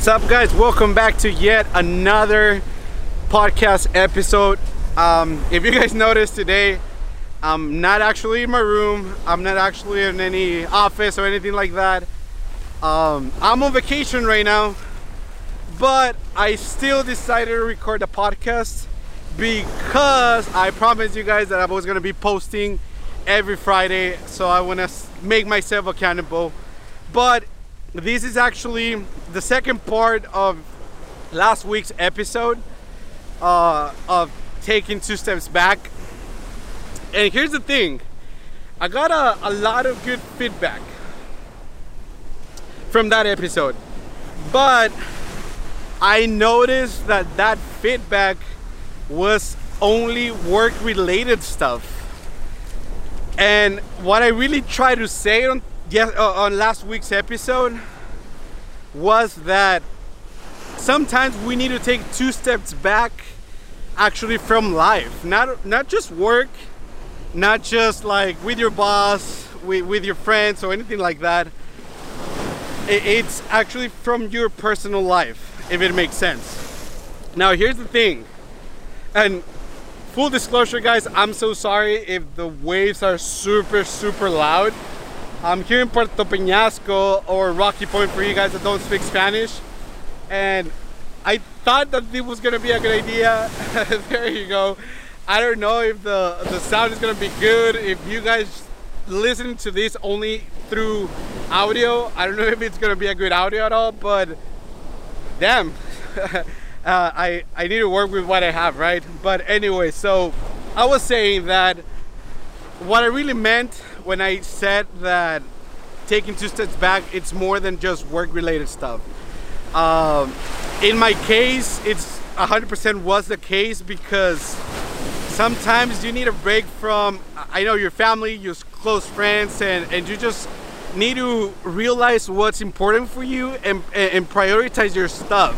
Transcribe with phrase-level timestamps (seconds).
[0.00, 0.54] What's up, guys?
[0.54, 2.62] Welcome back to yet another
[3.28, 4.58] podcast episode.
[4.96, 6.80] Um, if you guys noticed today,
[7.42, 9.14] I'm not actually in my room.
[9.26, 12.04] I'm not actually in any office or anything like that.
[12.82, 14.74] Um, I'm on vacation right now,
[15.78, 18.86] but I still decided to record a podcast
[19.36, 22.78] because I promised you guys that I was gonna be posting
[23.26, 24.16] every Friday.
[24.24, 24.88] So I wanna
[25.20, 26.54] make myself accountable.
[27.12, 27.44] But
[27.94, 30.58] this is actually the second part of
[31.32, 32.62] last week's episode
[33.42, 34.30] uh, of
[34.62, 35.90] taking two steps back.
[37.12, 38.00] And here's the thing
[38.80, 40.80] I got a, a lot of good feedback
[42.90, 43.74] from that episode,
[44.52, 44.92] but
[46.00, 48.36] I noticed that that feedback
[49.08, 51.96] was only work related stuff.
[53.36, 57.78] And what I really try to say on yes, uh, on last week's episode
[58.94, 59.82] was that
[60.76, 63.12] sometimes we need to take two steps back
[63.96, 65.24] actually from life.
[65.24, 66.48] Not not just work
[67.32, 71.46] not just like with your boss with, with your friends or anything like that.
[72.88, 76.58] It, it's actually from your personal life if it makes sense.
[77.36, 78.24] Now here's the thing
[79.14, 79.42] and
[80.12, 84.72] full disclosure guys i'm so sorry if the waves are super super loud
[85.42, 89.58] I'm here in Puerto Peñasco or Rocky Point for you guys that don't speak Spanish.
[90.28, 90.70] And
[91.24, 93.50] I thought that this was gonna be a good idea.
[94.10, 94.76] there you go.
[95.26, 97.74] I don't know if the, the sound is gonna be good.
[97.74, 98.64] If you guys
[99.08, 101.08] listen to this only through
[101.50, 104.36] audio, I don't know if it's gonna be a good audio at all, but
[105.38, 105.72] damn.
[106.16, 106.42] uh,
[106.84, 109.02] I, I need to work with what I have, right?
[109.22, 110.34] But anyway, so
[110.76, 111.78] I was saying that
[112.80, 115.40] what I really meant when I said that
[116.08, 119.00] taking two steps back, it's more than just work related stuff.
[119.72, 120.32] Um,
[120.82, 124.40] in my case, it's 100% was the case because
[125.28, 130.08] sometimes you need a break from, I know your family, your close friends, and, and
[130.08, 130.48] you just
[130.96, 135.54] need to realize what's important for you and, and prioritize your stuff.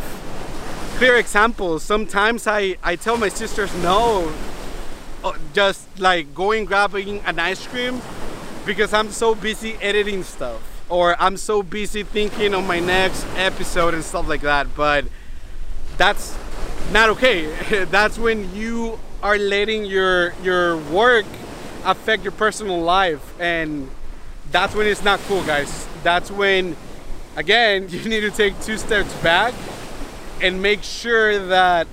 [0.97, 4.31] Clear example, sometimes I, I tell my sisters no
[5.23, 7.99] uh, just like going grabbing an ice cream
[8.65, 13.93] because I'm so busy editing stuff or I'm so busy thinking on my next episode
[13.93, 14.75] and stuff like that.
[14.75, 15.05] But
[15.97, 16.37] that's
[16.91, 17.85] not okay.
[17.91, 21.25] that's when you are letting your your work
[21.85, 23.89] affect your personal life and
[24.51, 26.75] that's when it's not cool guys that's when
[27.37, 29.53] again you need to take two steps back
[30.41, 31.87] and make sure that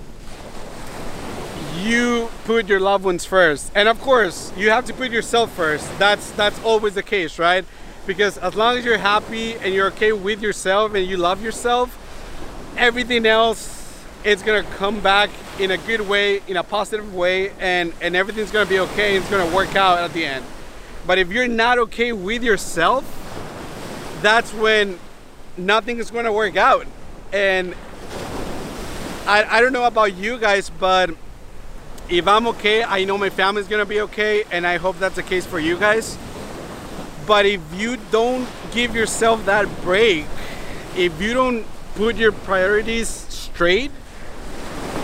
[1.81, 3.73] you put your loved ones first.
[3.75, 5.87] And of course you have to put yourself first.
[5.99, 7.65] That's that's always the case right?
[8.07, 11.97] Because as long as you're happy and you're okay with yourself and you love yourself
[12.77, 17.93] everything else is gonna come back in a good way in a positive way and
[18.01, 20.45] and everything's gonna be okay it's gonna work out at the end.
[21.07, 23.05] But if you're not okay with yourself
[24.23, 24.99] that's when
[25.57, 26.87] nothing is gonna work out.
[27.33, 27.75] And
[29.27, 31.11] I, I don't know about you guys but
[32.11, 35.23] if I'm okay, I know my family's gonna be okay, and I hope that's the
[35.23, 36.19] case for you guys.
[37.27, 40.27] But if you don't give yourself that break,
[40.97, 43.93] if you don't put your priorities straight,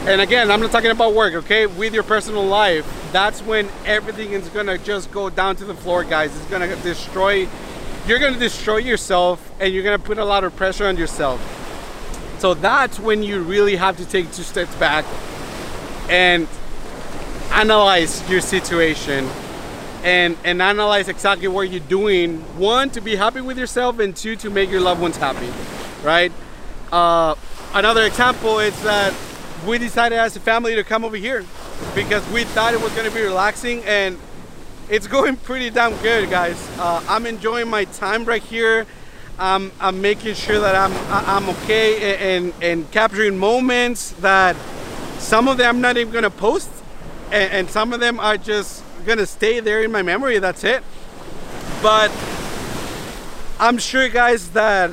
[0.06, 1.66] and again, I'm not talking about work, okay?
[1.66, 6.02] With your personal life, that's when everything is gonna just go down to the floor,
[6.02, 6.36] guys.
[6.36, 7.48] It's gonna destroy,
[8.08, 11.40] you're gonna destroy yourself, and you're gonna put a lot of pressure on yourself.
[12.40, 15.04] So that's when you really have to take two steps back
[16.08, 16.46] and
[17.56, 19.28] analyze your situation
[20.04, 22.40] and and analyze exactly what you're doing.
[22.58, 25.50] One to be happy with yourself and two to make your loved ones happy
[26.06, 26.32] right?
[26.92, 27.34] Uh,
[27.74, 29.12] another example is that
[29.66, 31.44] we decided as a family to come over here
[31.94, 34.16] because we thought it was going to be relaxing and
[34.88, 36.56] it's going pretty damn good guys.
[36.78, 38.86] Uh, i'm enjoying my time right here.
[39.38, 44.56] I'm, I'm making sure that i'm i'm okay and and capturing moments that
[45.18, 46.70] some of them i'm not even going to post
[47.26, 50.82] and, and some of them are just gonna stay there in my memory that's it.
[51.82, 52.10] But
[53.60, 54.90] I'm sure guys that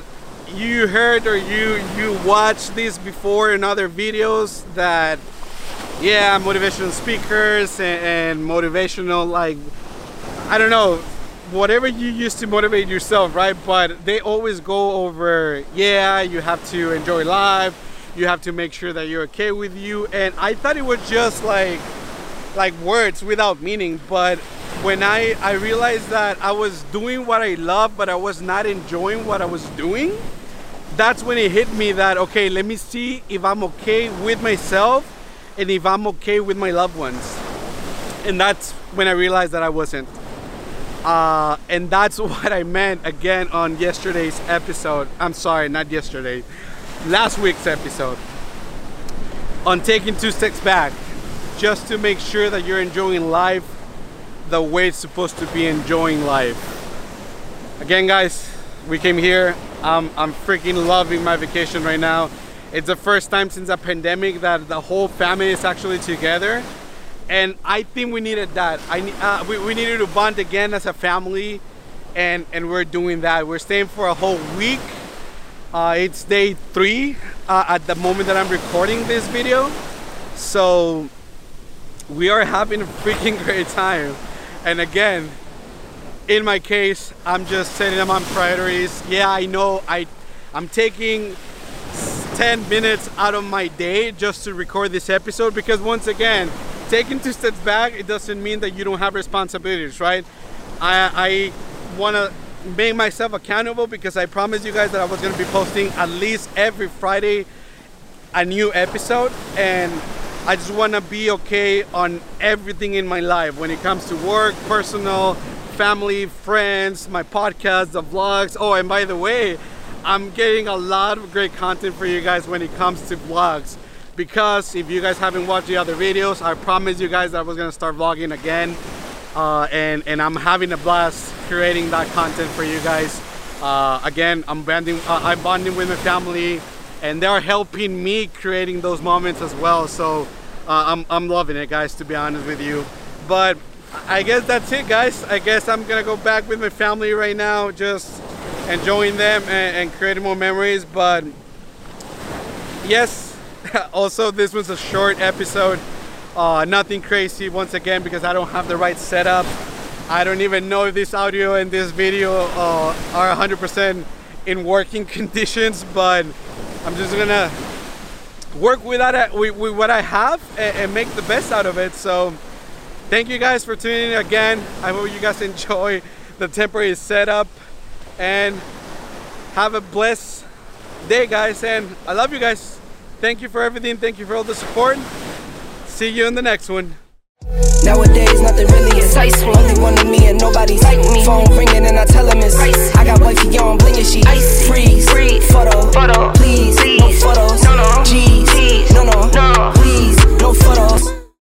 [0.54, 5.18] you heard or you you watched this before in other videos that
[6.02, 9.58] yeah motivational speakers and, and motivational like
[10.50, 10.98] I don't know
[11.52, 13.56] whatever you use to motivate yourself right?
[13.66, 17.76] But they always go over yeah you have to enjoy life
[18.16, 20.06] you have to make sure that you're okay with you.
[20.08, 21.80] And I thought it was just like
[22.56, 24.38] like words without meaning but
[24.84, 28.66] when I, I realized that I was doing what I love but I was not
[28.66, 30.18] enjoying what I was doing
[30.96, 35.04] that's when it hit me that okay let me see if i'm okay with myself
[35.58, 37.40] and if i'm okay with my loved ones.
[38.26, 40.08] And that's when i realized that i wasn't.
[41.04, 45.08] Uh, and that's what i meant again on yesterday's episode.
[45.20, 46.44] I'm sorry not yesterday.
[47.08, 48.18] Last week's episode.
[49.66, 50.92] On taking two steps back
[51.58, 53.64] just to make sure that you're enjoying life
[54.50, 58.50] the way it's supposed to be enjoying life again guys
[58.88, 62.30] we came here um, I'm freaking loving my vacation right now.
[62.72, 66.64] It's the first time since the pandemic that the whole family is actually together.
[67.28, 68.80] And I think we needed that.
[68.90, 71.60] I uh, we, we needed to bond again as a family
[72.16, 73.46] and, and we're doing that.
[73.46, 74.80] We're staying for a whole week.
[75.74, 77.18] Uh, it's day three
[77.50, 79.70] uh, at the moment that I'm recording this video.
[80.36, 81.10] So
[82.10, 84.16] we are having a freaking great time.
[84.66, 85.30] And again,
[86.28, 89.04] in my case, I'm just setting them on priorities.
[89.10, 90.08] Yeah, I know I,
[90.54, 91.36] I'm taking
[92.36, 96.50] 10 minutes out of my day just to record this episode because once again,
[96.90, 100.26] taking two steps back, it doesn't mean that you don't have responsibilities, right?
[100.82, 101.52] I,
[101.94, 102.34] I want to
[102.70, 105.90] make myself accountable because I promised you guys that I was going to be posting
[105.90, 107.46] at least every Friday
[108.34, 109.92] a new episode and
[110.46, 114.16] I just want to be okay on everything in my life when it comes to
[114.18, 115.36] work, personal,
[115.78, 118.58] family, friends, my podcast, the vlogs.
[118.60, 119.58] Oh, and by the way,
[120.04, 123.78] I'm getting a lot of great content for you guys when it comes to vlogs.
[124.18, 127.56] Because if you guys haven't watched the other videos, I promised you guys I was
[127.56, 128.76] gonna start vlogging again.
[129.36, 133.22] Uh, and, and I'm having a blast creating that content for you guys.
[133.62, 136.60] Uh, again, I'm bonding, uh, I'm bonding with my family
[137.04, 139.90] and they're helping me creating those moments as well.
[139.90, 140.22] So
[140.68, 142.86] uh, I'm, I'm loving it guys, to be honest with you.
[143.28, 143.58] But
[144.08, 145.24] I guess that's it guys.
[145.26, 148.22] I guess I'm gonna go back with my family right now, just
[148.70, 150.86] enjoying them and, and creating more memories.
[150.86, 151.26] But
[152.88, 153.38] yes,
[153.94, 155.80] also this was a short episode.
[156.38, 159.46] Uh, nothing crazy once again because I don't have the right setup.
[160.10, 164.06] I don't even know if this audio and this video uh, are 100%
[164.46, 166.26] in working conditions, but
[166.86, 167.50] I'm just gonna
[168.60, 171.66] work with that uh, with, with what I have and, and make the best out
[171.66, 171.94] of it.
[171.94, 172.32] So
[173.10, 174.60] thank you guys for tuning in again.
[174.82, 176.02] I hope you guys enjoy
[176.40, 177.48] the temporary setup
[178.20, 178.56] and
[179.54, 180.46] have a blessed
[181.08, 182.80] day guys and I love you guys.
[183.22, 183.98] Thank you for everything.
[183.98, 184.98] Thank you for all the support.
[185.86, 186.96] See you in the next one.
[187.84, 189.56] Nowadays, nothing really insightful.
[189.56, 191.24] Only one of me and nobody like me.
[191.26, 192.96] Phone ringing and I tell him it's ice.
[192.96, 194.68] I got wifey on, blinging she ice.
[194.68, 197.00] Freeze, freeze, photo, photo, please, please.
[197.00, 201.13] no photos, no, no, G's, no, no, no, please, no photos.